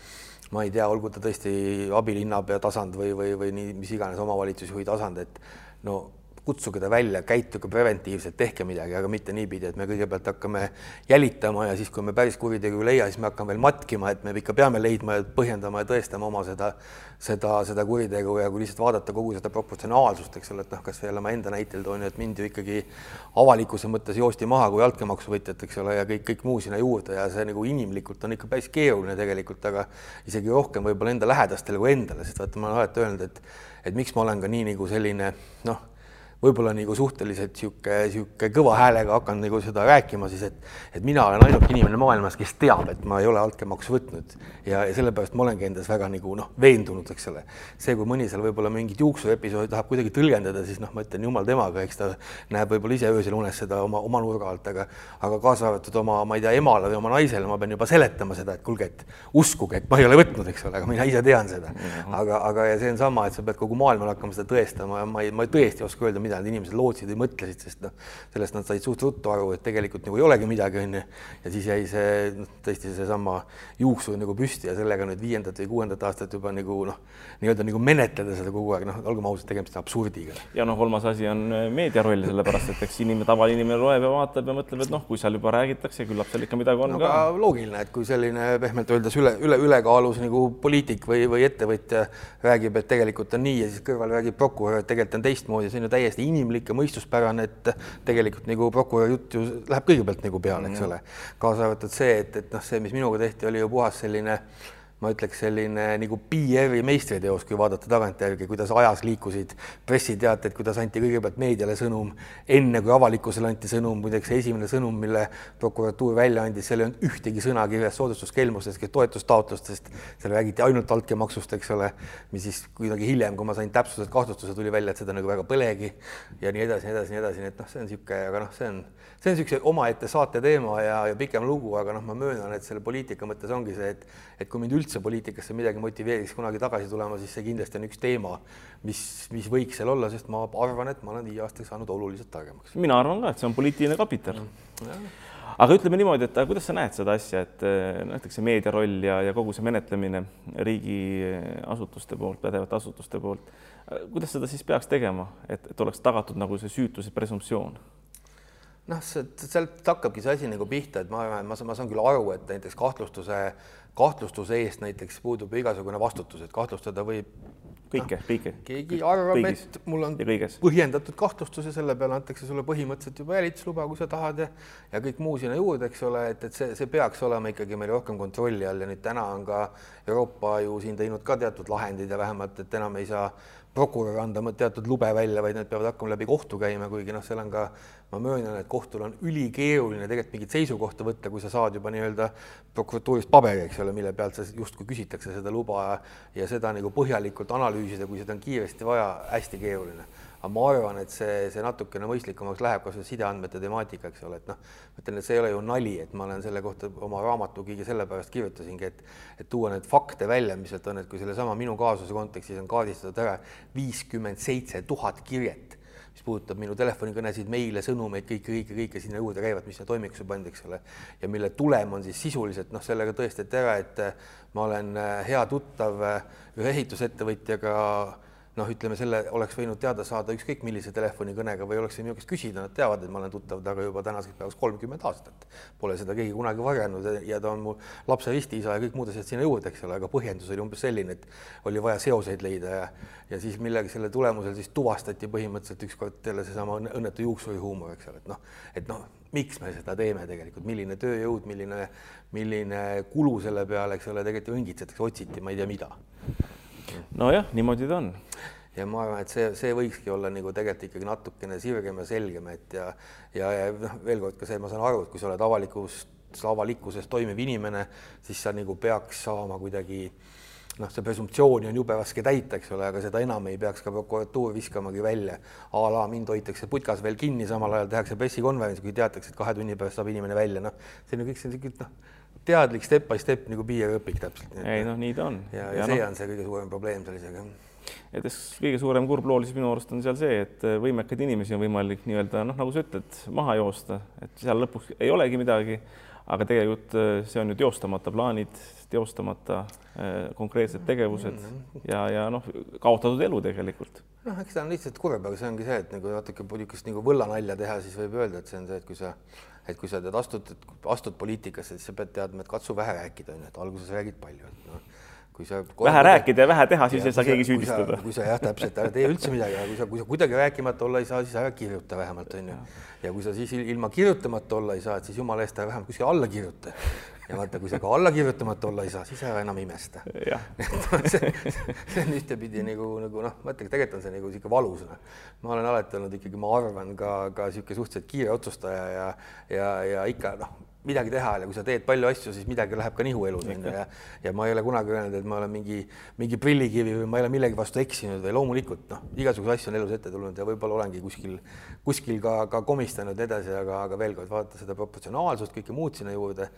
[0.53, 1.53] ma ei tea, olgu ta tõesti
[1.97, 5.41] abilinnapea tasand või, või, või nii, mis iganes omavalitsusjuhi tasand, et
[5.89, 6.03] no
[6.45, 10.63] kutsuge ta välja, käituge preventiivselt, tehke midagi, aga mitte niipidi, et me kõigepealt hakkame
[11.09, 14.25] jälitama ja siis, kui me päris kuritegu ei leia, siis me hakkame veel matkima, et
[14.27, 16.73] me ikka peame leidma ja põhjendama ja tõestama oma seda,
[17.23, 20.99] seda, seda kuritegu ja kui lihtsalt vaadata kogu seda proportsionaalsust, eks ole, et noh, kas
[20.99, 22.81] või jälle ma enda näitel toon, et mind ju ikkagi
[23.45, 27.21] avalikkuse mõttes joosti maha kui altkäemaksu võtjat, eks ole, ja kõik, kõik muu sinna juurde
[27.21, 29.87] ja see nagu inimlikult on ikka päris keeruline tegelikult, aga
[30.27, 33.41] isegi rohkem võib-olla enda lähedastele kui endale, sest vaata, ma olen alati öelnud, et
[33.83, 35.33] et miks ma olen ka nii nagu selline
[35.67, 35.92] noh
[36.43, 40.57] võib-olla nagu suhteliselt sihuke, sihuke kõva häälega hakkan nagu seda rääkima, siis et,
[40.99, 44.35] et mina olen ainuke inimene maailmas, kes teab, et ma ei ole altkäemaksu võtnud
[44.67, 47.45] ja, ja sellepärast ma olengi endas väga nagu noh, veendunud, eks ole.
[47.79, 51.47] see, kui mõni seal võib-olla mingit juuksuepisoodi tahab kuidagi tõlgendada, siis noh, ma ütlen jumal
[51.47, 52.11] temaga, eks ta
[52.55, 54.89] näeb võib-olla ise öösel unes seda oma, oma nurga alt, aga,
[55.23, 58.39] aga kaasa arvatud oma, ma ei tea, emale või oma naisele ma pean juba seletama
[58.39, 59.07] seda, et kuulge, et
[59.39, 61.71] uskuge, et ma ei ole võtnud, eks ole, aga mina ise tean seda.
[62.11, 65.09] aga, aga ja see on sama, et sa pead kogu maailmale hakkama seda tõestama ja
[65.09, 67.93] ma ei, ma tõesti ei oska öelda, mida need inimesed lootsid või mõtlesid, sest noh,
[68.33, 71.03] sellest nad said suht ruttu aru, et tegelikult nagu ei olegi midagi, onju.
[71.45, 73.39] ja siis jäi see noh, tõesti seesama
[73.81, 77.01] juuksur nagu püsti ja sellega nüüd viiendat või kuuendat aastat juba nagu noh,
[77.43, 80.37] nii-öelda nagu menetleda seda kogu aeg, noh, olgem ausad, tegemist on absurdiga.
[80.57, 84.13] ja noh, kolmas asi on äh, meedia roll, sellepärast et eks inimene, tavaline loeb ja
[84.13, 87.03] vaatab ja mõtleb, et noh, kui seal juba räägitakse, küllap seal ikka midagi on no,
[87.03, 87.13] ka.
[87.37, 92.07] loogiline, et kui selline pehmelt öeldes üle, üle, ülekaalus nagu poliitik või, või ettevõtja
[92.45, 95.83] räägib, et tegelikult on nii ja siis kõrval räägib prokurör, et tegelikult on teistmoodi, see
[95.83, 97.73] on ju täiesti inimlik ja mõistuspärane, et
[98.09, 101.01] tegelikult nagu prokuröri jutt ju läheb kõigepealt nagu peale, eks ole.
[101.43, 104.71] kaasa arvatud see, et, et noh, see, mis minuga tehti, oli ju puhas selline äh,
[105.03, 109.55] ma ütleks selline nagu PR-i meistriteos, kui vaadata tagantjärgi, kuidas ajas liikusid
[109.89, 112.13] pressiteated, kuidas anti kõigepealt meediale sõnum,
[112.47, 115.25] enne kui avalikkusele anti sõnum, muideks esimene sõnum, mille
[115.61, 119.91] prokuratuur välja andis, seal ei olnud ühtegi sõna kirjas soodustuskelmustest, toetustaotlustest,
[120.23, 121.91] seal räägiti ainult altkäemaksust, eks ole,
[122.31, 125.47] mis siis kuidagi hiljem, kui ma sain täpsused, kahtlustuse, tuli välja, et seda nagu väga
[125.49, 125.91] põlegi
[126.43, 128.55] ja nii edasi, nii edasi, nii edasi, nii et noh, see on niisugune, aga noh,
[128.55, 128.85] see on,
[129.23, 132.67] see on niisuguse omaette saate teema ja, ja pikem lugu, aga noh, ma möönan, et
[132.67, 134.07] selle poliitika mõttes ongi see, et,
[134.43, 138.03] et kui mind üldse poliitikasse midagi motiveeriks kunagi tagasi tulema, siis see kindlasti on üks
[138.03, 138.33] teema,
[138.89, 139.03] mis,
[139.35, 142.75] mis võiks seal olla, sest ma arvan, et ma olen viie aastaga saanud oluliselt targemaks.
[142.75, 145.07] mina arvan ka, et see on poliitiline kapital mm..
[145.55, 149.07] aga ütleme niimoodi, et kuidas sa näed seda asja, et eh, näiteks see meedia roll
[149.07, 150.27] ja, ja kogu see menetlemine
[150.67, 153.55] riigiasutuste poolt, pädevate asutuste poolt,
[154.11, 157.79] kuidas seda siis peaks tegema, et, et oleks tagatud nagu see süütuse presumptsioon?
[158.91, 162.03] Noh, see sealt hakkabki see asi nagu pihta, et ma ma saan, ma saan küll
[162.03, 163.39] aru, et näiteks kahtlustuse
[163.99, 167.29] kahtlustuse eest näiteks puudub igasugune vastutus, et kahtlustada võib
[167.93, 168.53] kõike no,, kõike.
[168.65, 170.17] keegi arvab, et mul on
[170.63, 174.49] põhjendatud kahtlustus ja selle peale antakse sulle põhimõtteliselt juba jälitusluba, kui sa tahad ja
[174.95, 177.93] ja kõik muu sinna juurde, eks ole, et, et see, see peaks olema ikkagi meil
[177.93, 179.67] rohkem kontrolli all ja nüüd täna on ka
[180.07, 183.29] Euroopa ju siin teinud ka teatud lahendid ja vähemalt, et enam ei saa
[183.75, 187.41] prokurör anda teatud lube välja, vaid need peavad hakkama läbi kohtu käima, kuigi noh, seal
[187.41, 187.69] on ka,
[188.13, 192.27] ma möönan, et kohtul on ülikeeruline tegelikult mingit seisukohta võtta, kui sa saad juba nii-öelda
[192.77, 195.95] prokuratuurist paberi, eks ole, mille pealt sa justkui küsitakse seda luba
[196.37, 200.05] ja seda nagu põhjalikult analüüsida, kui seda on kiiresti vaja, hästi keeruline.
[200.43, 204.41] Aga ma arvan, et see, see natukene mõistlikumaks läheb, kas või sideandmete temaatika, eks ole,
[204.43, 206.91] et noh, ma ütlen, et see ei ole ju nali, et ma olen selle kohta
[207.07, 209.05] oma raamatu kõige sellepärast kirjutasingi, et
[209.39, 212.67] et tuua need fakte välja, mis sealt on, et kui sellesama minu kaasuse kontekstis on
[212.69, 213.39] kaardistatud ära
[213.77, 215.79] viiskümmend seitse tuhat kirjet,
[216.13, 220.27] mis puudutab minu telefonikõnesid, meile, sõnumeid, kõike, kõike, kõike sinna juurde käivad, mis sinna toimikusse
[220.29, 220.81] pandi, eks ole,
[221.23, 224.03] ja mille tulem on siis sisuliselt noh, sellega tõestati ära, et
[224.53, 224.93] ma olen
[225.29, 226.05] hea tuttav
[226.59, 227.73] ühe ehitusettevõtjaga
[228.57, 232.67] noh, ütleme selle oleks võinud teada saada ükskõik millise telefonikõnega või oleks minu käest küsida,
[232.67, 235.47] nad teavad, et ma olen tuttav temaga juba tänaseks päevaks kolmkümmend aastat.
[235.81, 237.75] Pole seda keegi kunagi varjanud ja ta on mu
[238.11, 241.17] lapse ristiisa ja kõik muud asjad sinna juurde, eks ole, aga põhjendus oli umbes selline,
[241.17, 241.27] et
[241.71, 242.87] oli vaja seoseid leida ja
[243.33, 248.21] ja siis millegi selle tulemusel siis tuvastati põhimõtteliselt ükskord jälle seesama õnnetu juuksurihuumor, eks ole,
[248.21, 248.43] et noh,
[248.77, 251.87] et noh, miks me seda teeme tegelikult, milline tööjõud, milline,
[252.37, 252.83] milline
[253.15, 255.89] kulu selle peale, eks ole, tegelikult ju õngitsetakse, otsiti, ma ei tea, mida
[257.19, 258.13] nojah, niimoodi ta on.
[258.77, 262.49] ja ma arvan, et see, see võikski olla nagu tegelikult ikkagi natukene sirgem ja selgem,
[262.55, 262.89] et ja
[263.35, 266.07] ja, ja noh, veel kord ka see, ma saan aru, et kui sa oled avalikus
[266.33, 267.87] avalikkuses toimiv inimene,
[268.25, 270.07] siis sa nagu peaks saama kuidagi
[270.81, 273.93] noh, see presumptsiooni on jube raske täita, eks ole, aga seda enam ei peaks ka
[273.93, 275.37] prokuratuur viskamagi välja.
[275.73, 279.55] a la mind hoitakse putkas veel kinni, samal ajal tehakse pressikonverents, kui teatakse, et kahe
[279.55, 280.73] tunni pärast saab inimene välja, noh,
[281.07, 281.93] see on ju kõik see niisugune noh,
[282.49, 284.57] teadlik step by step nagu piiriõpik täpselt.
[284.65, 285.43] ei noh, nii ta on.
[285.53, 286.09] ja, ja, ja see no.
[286.09, 287.45] on see kõige suurem probleem sellisega
[288.13, 288.29] et
[288.63, 292.07] kõige suurem kurb lool siis minu arust on seal see, et võimekaid inimesi on võimalik
[292.09, 295.81] nii-öelda noh, nagu sa ütled, maha joosta, et seal lõpuks ei olegi midagi
[296.31, 301.85] aga tegelikult äh, see on ju teostamata plaanid, teostamata äh, konkreetsed tegevused mhm.
[301.89, 302.47] ja, ja noh,
[302.83, 304.03] kaotatud elu tegelikult.
[304.27, 307.03] noh, eks ta on lihtsalt kurb, aga see ongi see, et nagu natuke niisugust nagu
[307.05, 309.17] võllanalja teha, siis võib öelda, et see on see, et kui sa,
[309.69, 310.55] et kui sa tead, astud,
[310.91, 314.51] astud poliitikasse, siis sa pead teadma, et katsu vähe rääkida, onju, et alguses räägid palju,
[314.51, 314.83] et noh
[315.33, 317.97] kui sa vähe rääkida ja vähe teha, siis ei saa keegi süüdistada.
[318.03, 320.85] kui sa jah, täpselt, ära tee üldse midagi, aga kui sa, kui sa kuidagi rääkimata
[320.85, 322.57] olla ei saa, siis ära kirjuta vähemalt onju.
[323.03, 325.89] ja kui sa siis ilma kirjutamata olla ei saa, et siis jumala eest ära vähemalt
[325.89, 326.75] kuskil alla kirjuta.
[327.29, 330.03] Ja vaata, kui sa ka alla kirjutamata olla ei saa, siis ära enam imesta.
[331.13, 334.83] see, see on ühtepidi nagu, nagu noh, ma ütlen, tegelikult on see nagu sihuke valus.
[334.89, 335.15] Noh.
[335.43, 339.09] ma olen alati olnud ikkagi, ma arvan ka, ka sihuke suhteliselt kiire otsustaja ja,
[339.53, 342.97] ja, ja ikka noh midagi teha ja kui sa teed palju asju, siis midagi läheb
[342.97, 343.87] ka nihu elus onju ja
[344.25, 345.83] ja ma ei ole kunagi öelnud, et ma olen mingi
[346.19, 349.81] mingi prillikivi või ma ei ole millegi vastu eksinud või loomulikult noh, igasuguseid asju on
[349.81, 351.39] elus ette tulnud ja võib-olla olengi kuskil
[351.85, 356.15] kuskil ka, ka komistanud edasi, aga, aga veel kord vaadata seda proportsionaalsust, kõike muud sinna
[356.15, 356.49] juurde.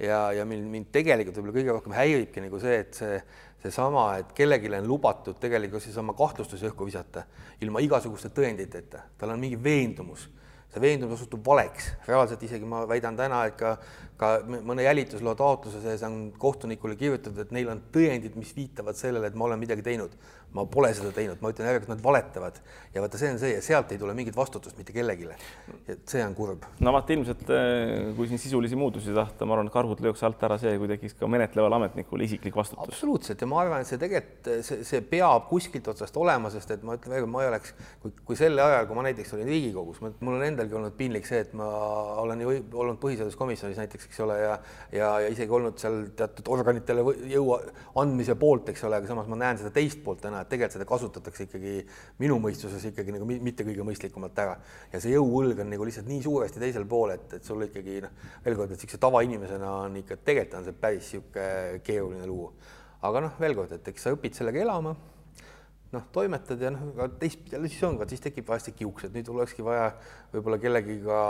[0.00, 3.18] Ja, ja mind, mind tegelikult võib-olla kõige rohkem häiribki nagu see, et see
[3.64, 7.24] seesama, et kellelegi on lubatud tegelikult seesama kahtlustus õhku visata
[7.64, 10.26] ilma igasuguste tõenditeta, tal on mingi veendumus
[10.74, 13.76] see veendumus osutub valeks, reaalselt isegi ma väidan täna, et ka,
[14.16, 19.30] ka mõne jälitusloo taotluse sees on kohtunikule kirjutatud, et neil on tõendid, mis viitavad sellele,
[19.30, 20.14] et ma olen midagi teinud
[20.54, 22.58] ma pole seda teinud, ma ütlen järelikult, nad valetavad
[22.94, 25.26] ja vaata, see on see ja sealt ei tule mingit vastutust mitte kellelegi.
[25.90, 26.62] et see on kurb.
[26.84, 30.42] no vaata ilmselt, eh, kui siin sisulisi muutusi tahta, ma arvan, et karhud lööks alt
[30.46, 32.86] ära see, kui tekiks ka menetleval ametnikul isiklik vastutus.
[32.86, 36.86] absoluutselt ja ma arvan, et see tegelikult see, see peab kuskilt otsast olema, sest et
[36.86, 37.74] ma ütlen veel, ma ei oleks,
[38.04, 41.42] kui, kui sel ajal, kui ma näiteks olin Riigikogus, mul on endalgi olnud piinlik see,
[41.48, 41.66] et ma
[42.22, 44.54] olen ju olnud põhiseaduskomisjonis näiteks, eks ole, ja
[44.92, 47.54] ja, ja isegi olnud seal teatud organitele jõu
[48.00, 50.88] andmise poolt, eks ole, aga samas ma näen seda teist poolt täna et tegelikult seda
[50.88, 51.76] kasutatakse ikkagi
[52.22, 54.58] minu mõistuses ikkagi nagu mitte kõige mõistlikumalt ära
[54.92, 58.14] ja see jõuõlg on nagu lihtsalt nii suuresti teisel pool, et, et sul ikkagi noh,
[58.44, 62.52] veel kord, et niisuguse tavainimesena on ikka tegelikult on see päris niisugune keeruline lugu.
[63.04, 64.94] aga noh, veel kord, et eks sa õpid sellega elama
[65.94, 69.30] noh, toimetad ja noh, aga teistpidi jälle siis on, siis tekib vahest kiuks, et nüüd
[69.30, 69.92] olekski vaja
[70.32, 71.20] võib-olla kellegiga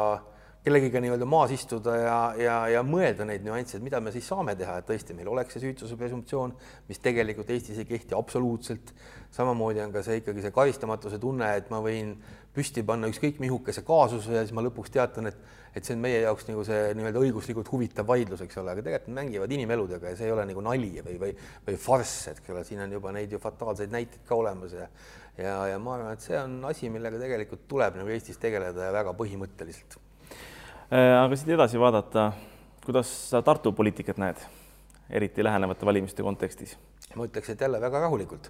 [0.64, 4.54] kellegiga nii-öelda maas istuda ja, ja, ja mõelda neid nüansse, et mida me siis saame
[4.56, 6.54] teha, et tõesti meil oleks see süütuse presumptsioon,
[6.88, 8.94] mis tegelikult Eestis ei kehti absoluutselt.
[9.34, 12.14] samamoodi on ka see ikkagi see karistamatuse tunne, et ma võin
[12.54, 15.36] püsti panna ükskõik mihukese kaasuse ja siis ma lõpuks teatan, et,
[15.74, 19.10] et see on meie jaoks nagu see nii-öelda õiguslikult huvitav vaidlus, eks ole, aga tegelikult
[19.10, 21.34] nad mängivad inimeludega ja see ei ole nagu nali või, või,
[21.66, 24.88] või farss, eks ole, siin on juba neid ju fataalseid näiteid ka olemas ja
[25.34, 28.94] ja, ja ma arvan, et see on asi, millega tegelikult tuleb nagu Eestis tegeleda ja
[28.94, 29.98] väga põhimõtteliselt
[30.94, 32.28] aga siit edasi vaadata,
[32.84, 34.42] kuidas sa Tartu poliitikat näed,
[35.10, 36.76] eriti lähenevate valimiste kontekstis?
[37.14, 38.48] ma ütleks, et jälle väga rahulikult,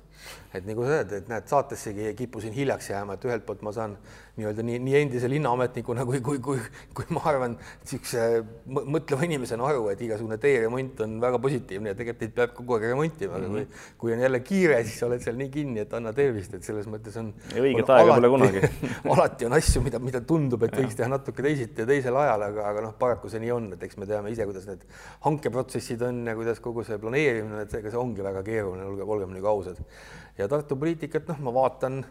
[0.57, 3.97] et nagu sa öeld, et näed, saatessegi kippusin hiljaks jääma, et ühelt poolt ma saan
[4.35, 6.59] nii-öelda nii, nii endise linnaametnikuna kui, kui, kui,
[6.97, 7.53] kui ma arvan,
[7.85, 8.25] niisuguse
[8.67, 12.89] mõtleva inimesena aru, et igasugune teeremont on väga positiivne ja tegelikult neid peab kogu aeg
[12.91, 13.69] remontima, aga mm -hmm.
[13.69, 16.89] kui, kui on jälle kiire, siis oled seal nii kinni, et anna tervist, et selles
[16.91, 17.31] mõttes on.
[17.55, 18.65] õiget aega pole kunagi
[19.15, 22.67] alati on asju, mida, mida tundub, et võiks teha natuke teisiti ja teisel ajal, aga,
[22.73, 24.83] aga noh, paraku see nii on, et eks me teame ise, kuidas need
[25.29, 29.35] hankeprotsessid on ja kuidas kogu see planeerimine, et ega see ongi väga keeruline, olgem, olgem
[29.39, 29.79] nagu ausad.
[30.39, 32.03] Ja Tartu poliitikat, noh, ma vaatan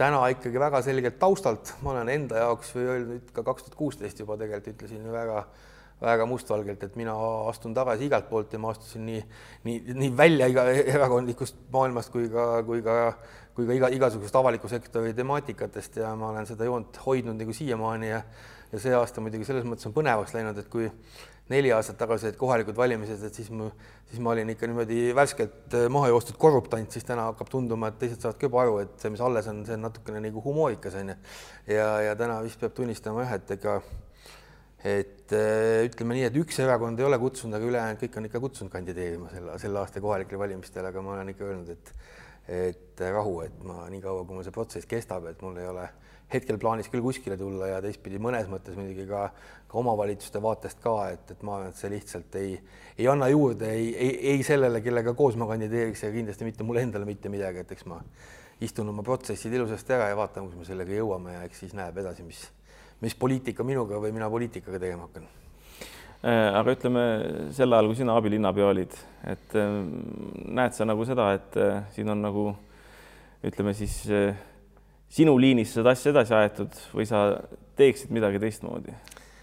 [0.00, 4.22] täna ikkagi väga selgelt taustalt, ma olen enda jaoks või öelnud ka kaks tuhat kuusteist
[4.22, 5.44] juba tegelikult ütlesin väga
[6.00, 7.12] väga mustvalgelt, et mina
[7.50, 9.20] astun tagasi igalt poolt ja ma astusin nii,
[9.66, 10.64] nii, nii välja iga
[10.94, 12.94] erakondlikust maailmast kui ka, kui ka,
[13.56, 18.14] kui ka iga, igasugusest avaliku sektori temaatikatest ja ma olen seda joont hoidnud nagu siiamaani
[18.14, 18.22] ja
[18.70, 20.86] ja see aasta muidugi selles mõttes on põnevaks läinud, et kui
[21.50, 23.68] neli aastat tagasi olid kohalikud valimised, et siis ma,
[24.10, 27.98] siis ma olin ikka niimoodi värskelt äh, maha joostud korruptant, siis täna hakkab tunduma, et
[28.02, 30.98] teised saavad ka juba aru, et see, mis alles on, see on natukene nagu humoorikas
[31.00, 31.16] onju.
[31.74, 33.76] ja, ja täna vist peab tunnistama jah, et ega,
[34.94, 38.44] et äh, ütleme nii, et üks erakond ei ole kutsunud, aga ülejäänud kõik on ikka
[38.46, 41.92] kutsunud kandideerima selle, selle aasta kohalikele valimistele, aga ma olen ikka öelnud, et,
[42.60, 45.90] et rahu, et ma niikaua, kui mul see protsess kestab, et mul ei ole
[46.30, 49.26] hetkel plaanis küll kuskile tulla ja teistpidi mõnes mõttes muidugi ka,
[49.70, 52.54] ka omavalitsuste vaatest ka, et, et ma arvan, et see lihtsalt ei,
[52.98, 56.84] ei anna juurde ei, ei, ei sellele, kellega koos ma kandideeriks ja kindlasti mitte mulle
[56.86, 58.00] endale mitte midagi, et eks ma
[58.60, 62.02] istun oma protsessid ilusasti ära ja vaatan, kus me sellega jõuame ja eks siis näeb
[62.02, 62.42] edasi, mis,
[63.00, 65.30] mis poliitika minuga või mina poliitikaga tegema hakkan
[66.20, 67.02] Äh, aga ütleme
[67.56, 68.92] sel ajal, kui sina abilinnapea olid,
[69.24, 69.70] et äh,
[70.52, 72.42] näed sa nagu seda, et äh, siin on nagu
[73.48, 73.94] ütleme siis
[75.08, 77.22] sinu liinis seda asja edasi aetud või sa
[77.80, 78.92] teeksid midagi teistmoodi?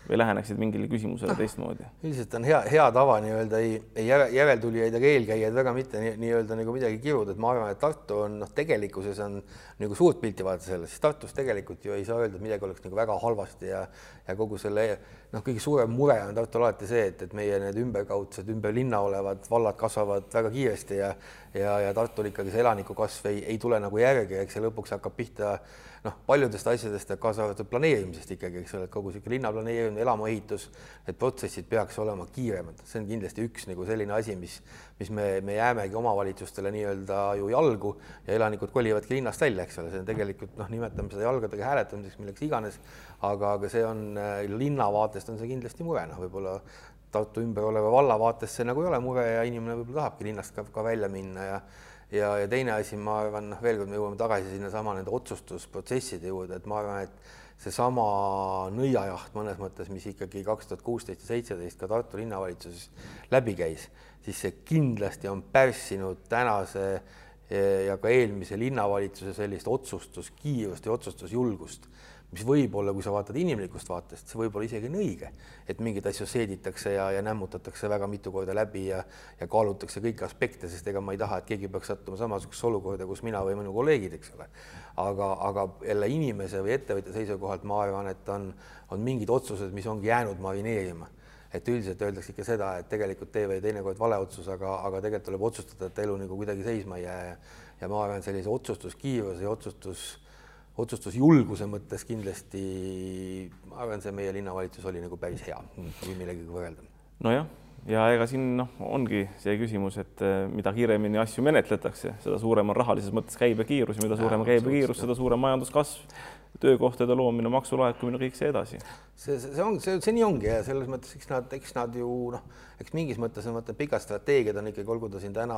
[0.08, 1.88] Või läheneksid mingile küsimusele no, teistmoodi?
[2.04, 6.64] üldiselt on hea, hea tava nii-öelda ei, ei järeltulijaid ega eelkäijaid väga mitte nii-öelda nii
[6.64, 9.40] nagu midagi kiruda, et ma arvan, et Tartu on noh, tegelikkuses on
[9.82, 12.86] nagu suurt pilti vaadata sellest, siis Tartus tegelikult ju ei saa öelda, et midagi oleks
[12.86, 13.86] nagu väga halvasti ja
[14.28, 14.86] ja kogu selle
[15.32, 19.00] noh, kõige suurem mure on Tartul alati see, et, et meie need ümberkaudsed, ümber linna
[19.06, 21.14] olevad vallad kasvavad väga kiiresti ja
[21.58, 24.96] ja, ja Tartul ikkagi see elanike kasv ei, ei tule nagu järgi, eks see lõpuks
[24.98, 25.58] hakkab pihta
[26.08, 30.68] noh, paljudest asjadest, kaasa arvatud planeerimisest ikkagi, eks ole, et kogu niisugune linnaplaneerimine, elamuehitus,
[31.08, 34.58] need protsessid peaks olema kiiremad, see on kindlasti üks nagu selline asi, mis,
[35.02, 37.96] mis me, me jäämegi omavalitsustele nii-öelda ju jalgu
[38.28, 42.22] ja elanikud kolivadki linnast välja, eks ole, see on tegelikult noh, nimetame seda jalgadega hääletamiseks,
[42.24, 42.80] milleks iganes,
[43.22, 44.06] aga, aga see on
[44.58, 46.60] linna vaatest on see kindlasti mure, noh, võib-olla
[47.08, 50.52] Tartu ümber oleva valla vaates see nagu ei ole mure ja inimene võib-olla tahabki linnast
[50.52, 51.60] ka, ka välja minna ja
[52.12, 56.32] ja, ja teine asi, ma arvan, noh, veel kord me jõuame tagasi sinnasama nende otsustusprotsesside
[56.32, 58.08] juurde, et ma arvan, et seesama
[58.76, 62.90] nõiajaht mõnes mõttes, mis ikkagi kaks tuhat kuusteist ja seitseteist ka Tartu linnavalitsuses
[63.34, 63.88] läbi käis,
[64.26, 66.88] siis see kindlasti on pärssinud tänase
[67.88, 71.88] ja ka eelmise linnavalitsuse sellist otsustuskiirust ja otsustusjulgust
[72.32, 75.30] mis võib-olla, kui sa vaatad inimlikust vaatest, see võib olla isegi on õige,
[75.72, 79.00] et mingeid asju seeditakse ja, ja nämmutatakse väga mitu korda läbi ja,
[79.40, 83.08] ja kaalutakse kõiki aspekte, sest ega ma ei taha, et keegi peaks sattuma samasugusesse olukorda,
[83.08, 84.50] kus mina või minu kolleegid, eks ole.
[85.00, 88.52] aga, aga jälle inimese või ettevõtja seisukohalt ma arvan, et on,
[88.92, 91.08] on mingid otsused, mis ongi jäänud marineerima
[91.54, 95.30] et üldiselt öeldakse ikka seda, et tegelikult tee või teinekord vale otsus, aga, aga tegelikult
[95.30, 97.36] tuleb otsustada, et elu nagu kuidagi seisma ei jää ja,
[97.80, 100.10] ja ma arvan, sellise otsustuskiiruse ja otsustus
[100.78, 102.64] otsustusjulguse mõttes kindlasti
[103.70, 106.86] ma arvan, see meie linnavalitsus oli nagu päris hea, kui millegagi võrrelda.
[107.26, 107.48] nojah,
[107.90, 112.74] ja ega siin noh, ongi see küsimus, et eh, mida kiiremini asju menetletakse, seda suurem
[112.74, 116.18] on rahalises mõttes käibekiirus ja mida suurem on käibekiirus, seda suurem majanduskasv,
[116.62, 118.80] töökohtade loomine, maksulaekumine, kõik see edasi.
[119.16, 122.08] see, see, on, see, see nii ongi ja selles mõttes, eks nad, eks nad ju
[122.34, 122.46] noh,
[122.82, 125.58] eks mingis mõttes ma mõtlen, pikad strateegiad on ikkagi, olgu ta siin täna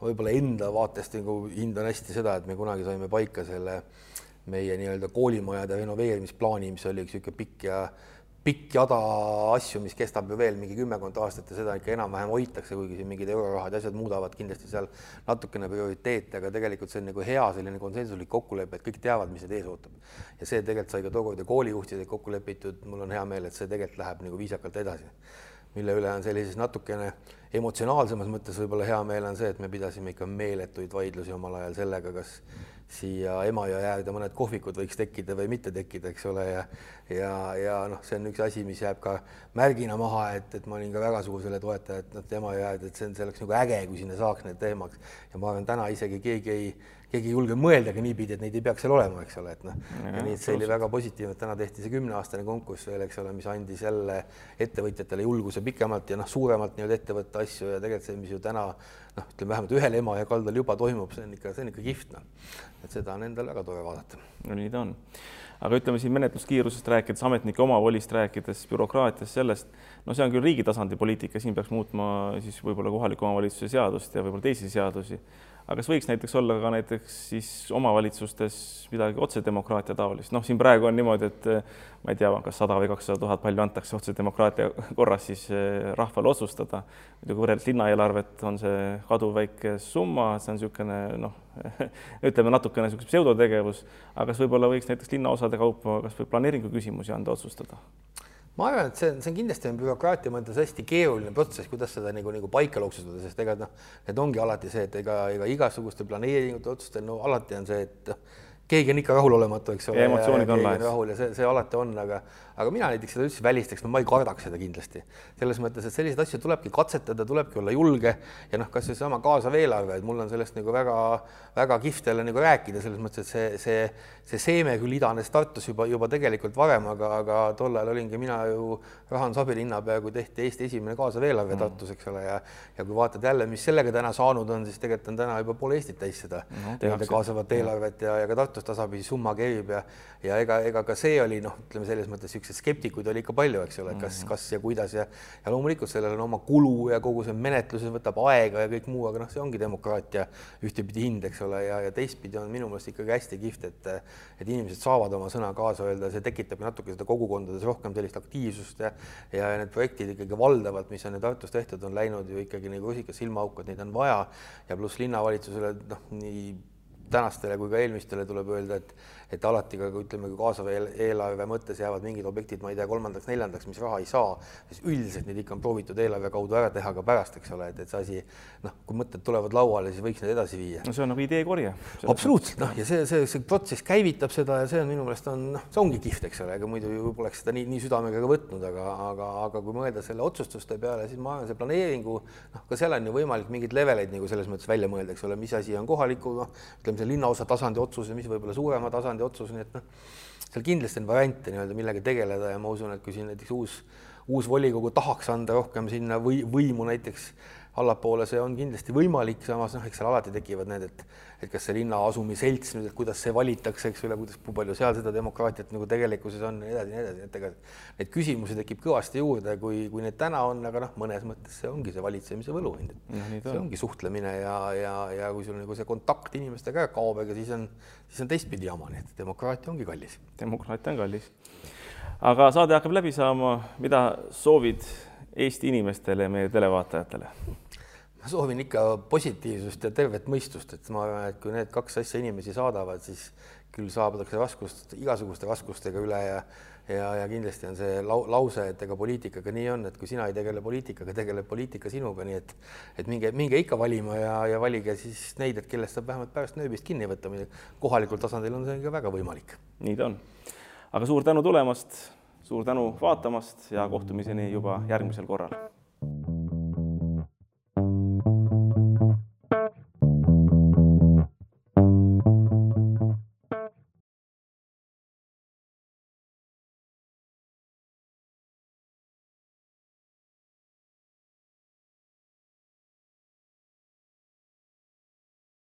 [0.00, 3.80] võib-olla enda vaatest nagu hindan hästi seda, et me kunagi saime paika selle
[4.52, 7.78] meie nii-öelda koolimajade renoveerimisplaani, mis oli üks niisugune pikk ja
[8.44, 8.96] pikk jada
[9.54, 13.08] asju, mis kestab ju veel mingi kümmekond aastat ja seda ikka enam-vähem hoitakse, kuigi siin
[13.08, 14.88] mingid eurorahad ja asjad muudavad kindlasti seal
[15.24, 19.46] natukene prioriteete, aga tegelikult see on nagu hea selline konsensuslik kokkulepe, et kõik teavad, mis
[19.46, 19.96] neid ees ootab.
[20.40, 23.56] ja see tegelikult sai ka tookord ju koolijuhtidega kokku lepitud, mul on hea meel, et
[23.56, 25.08] see tegelikult läheb nagu viisakalt edasi.
[25.74, 27.14] mille üle on sellises natukene
[27.54, 31.80] emotsionaalsemas mõttes võib-olla hea meel on see, et me pidasime ikka meeletuid vaidlusi omal ajal
[31.80, 32.36] sellega, kas
[32.90, 36.64] siia Emajõe äärde mõned kohvikud võiks tekkida või mitte tekkida, eks ole, ja
[37.10, 39.18] ja, ja noh, see on üks asi, mis jääb ka
[39.58, 42.90] märgina maha, et, et ma olin ka väga suur selle toetaja, et noh, Emajõe äärde,
[42.90, 45.00] et see on, see oleks nagu äge, kui sinna saaks need teemaks.
[45.32, 46.68] Ja ma arvan, täna isegi keegi ei
[47.14, 49.76] keegi ei julge mõeldagi niipidi, et neid ei peaks seal olema, eks ole, et noh,
[50.02, 53.20] ja nii et see oli väga positiivne, et täna tehti see kümneaastane konkurss veel, eks
[53.22, 54.16] ole, mis andis jälle
[54.66, 58.40] ettevõtjatele julguse pikemalt ja noh, suuremalt nii-öelda ette võtta asju ja tegelikult see, mis ju
[58.42, 58.66] täna
[59.16, 61.84] noh, ütleme vähemalt ühel ema ja kaldal juba toimub, see on ikka, see on ikka
[61.84, 62.26] kihvt noh,
[62.84, 64.20] et seda on endal väga tore vaadata.
[64.48, 64.94] no nii ta on
[65.60, 69.70] aga ütleme siin menetluskiirusest rääkides, ametnike omavolist rääkides, bürokraatiast, sellest,
[70.06, 72.06] no see on küll riigi tasandi poliitika, siin peaks muutma
[72.44, 75.20] siis võib-olla kohaliku omavalitsuse seadust ja võib-olla teisi seadusi
[75.64, 78.56] aga kas võiks näiteks olla ka näiteks siis omavalitsustes
[78.92, 81.48] midagi otsedemokraatia taolist, noh, siin praegu on niimoodi, et
[82.04, 86.32] ma ei tea, kas sada või kakssada tuhat palju antakse otsedemokraatia korras siis eh, rahvale
[86.34, 86.82] otsustada.
[87.22, 91.40] muidugi võrreldes linnaeelarvet on see kaduvväike summa, see on niisugune noh,
[92.28, 97.14] ütleme natukene niisugune pseudotegevus, aga kas võib-olla võiks näiteks linnaosade kaupa kas või planeeringu küsimusi
[97.14, 97.80] anda otsustada?
[98.54, 101.94] ma arvan, et see on, see on kindlasti on bürokraatia mõttes hästi keeruline protsess, kuidas
[101.96, 103.72] seda nagu, nagu paika loksutada, sest ega noh,
[104.06, 108.12] need ongi alati see, et ega, ega igasuguste planeeringute otsustel no alati on see, et
[108.68, 110.06] keegi on ikka rahulolematu, eks ole.
[110.08, 110.80] emotsioonid on laes.
[110.82, 112.20] rahul ja see, see alati on, aga,
[112.56, 115.02] aga mina näiteks seda üldse välistaks, no ma ei kardaks seda kindlasti.
[115.40, 118.14] selles mõttes, et selliseid asju tulebki katsetada, tulebki olla julge
[118.52, 122.44] ja noh, kas seesama kaasav eelarve, et mul on sellest nagu väga-väga kihvt jälle nagu
[122.46, 123.84] rääkida, selles mõttes, et see, see,
[124.32, 128.40] see seeme küll idanes Tartus juba, juba tegelikult varem, aga, aga tol ajal olingi mina
[128.48, 128.78] ju
[129.12, 131.64] rahandusabilinnapea, kui tehti Eesti esimene kaasav eelarve mm.
[131.66, 132.40] Tartus, eks ole, ja
[132.78, 135.74] ja kui vaatad jälle, mis sellega täna saanud on, siis tegelikult on täna juba pool
[135.76, 139.82] Eestit täis seda no, kaasavat eelarvet ja, ja ka Tartu Tartus tasapisi summa kerib ja
[140.24, 143.60] ja ega, ega ka see oli noh, ütleme selles mõttes niisuguseid skeptikuid oli ikka palju,
[143.66, 144.28] eks ole, kas, mhm.
[144.30, 148.20] kas ja kuidas ja ja loomulikult sellel on oma kulu ja kogu see menetlus võtab
[148.30, 150.26] aega ja kõik muu, aga noh, see ongi demokraatia
[150.64, 153.90] ühtepidi hind, eks ole, ja, ja teistpidi on minu meelest ikkagi hästi kihvt, et
[154.40, 158.84] et inimesed saavad oma sõna kaasa öelda, see tekitab natuke seda kogukondades rohkem sellist aktiivsust
[158.86, 158.94] ja
[159.34, 163.20] ja need projektid ikkagi valdavalt, mis on Tartus tehtud, on läinud ju ikkagi nagu rusikas
[163.20, 164.22] silmaauku, et neid on vaja
[164.68, 166.54] ja pluss linnavalitsusele noh, nii
[167.14, 168.96] tänastele kui ka eelmistele tuleb öelda, et
[169.34, 173.66] et alati ka ütleme, kui kaasava eelarve mõttes jäävad mingid objektid, ma ei tea, kolmandaks-neljandaks,
[173.70, 174.34] mis raha ei saa,
[174.70, 177.80] siis üldiselt neid ikka on proovitud eelarve kaudu ära teha ka pärast, eks ole, et,
[177.84, 178.20] et see asi
[178.64, 180.84] noh, kui mõtted tulevad lauale, siis võiks need edasi viia.
[180.86, 181.72] no see on nagu ideekorje.
[182.10, 185.46] absoluutselt, noh, ja see, see, see protsess käivitab seda ja see on minu meelest on
[185.56, 188.30] noh, see ongi kihvt, eks ole, ega muidu ju poleks seda nii, nii südamega ka
[188.30, 192.66] võtnud, aga, aga, aga kui mõelda selle otsustuste peale, siis ma arvan, see planeeringu noh,
[192.68, 195.54] ka seal on ju võimalik mingeid leveleid nagu selles mõttes välja mõelda, eks ole, mis
[195.56, 199.52] asi on kohaliku noh, ütleme see linnaosa tasandi otsus ja mis võib-olla suurema tasandi otsus,
[199.52, 199.84] nii et noh,
[200.48, 203.76] seal kindlasti on variante nii-öelda millega tegeleda ja ma usun, et kui siin näiteks uus,
[204.28, 207.32] uus volikogu tahaks anda rohkem sinna või võimu näiteks
[207.80, 211.06] allapoole, see on kindlasti võimalik, samas noh, eks seal alati tekivad need, et
[211.44, 214.76] et kas see linna asumiselts nüüd, et kuidas see valitakse, eks ole, kuidas, kui palju
[214.78, 217.50] seal seda demokraatiat nagu tegelikkuses on ja nii edasi, nii edasi, et ega
[217.98, 221.70] neid küsimusi tekib kõvasti juurde, kui, kui neid täna on, aga noh, mõnes mõttes see
[221.70, 225.76] ongi see valitsemise võluhind, et no, see ongi suhtlemine ja, ja, ja kui sul nagu
[225.78, 227.66] see kontakt inimestega kaob, ega siis on,
[228.08, 230.18] siis on teistpidi jama, nii et demokraatia ongi kallis.
[230.40, 231.28] demokraatia on kallis.
[232.32, 234.86] aga saade hakkab läbi saama, mida soovid
[235.34, 237.26] Eesti inimestele ja meie televaatajatele?
[238.24, 238.82] Ma soovin ikka
[239.12, 243.26] positiivsust ja tervet mõistust, et ma arvan, et kui need kaks asja inimesi saadavad, siis
[243.74, 246.38] küll saabudakse raskust, igasuguste raskustega üle ja
[246.88, 250.26] ja, ja kindlasti on see lau, lause, et ega poliitikaga nii on, et kui sina
[250.28, 252.54] ei tegele poliitikaga, tegeleb poliitika sinuga, nii et
[253.00, 256.60] et minge, minge ikka valima ja, ja valige siis neid, et kellest saab vähemalt pärast
[256.60, 257.32] nööbist kinni võtta,
[257.80, 259.56] kohalikul tasandil on see ka väga võimalik.
[259.84, 260.18] nii ta on.
[260.92, 262.00] aga suur tänu tulemast,
[262.44, 265.56] suur tänu vaatamast ja kohtumiseni juba järgmisel korral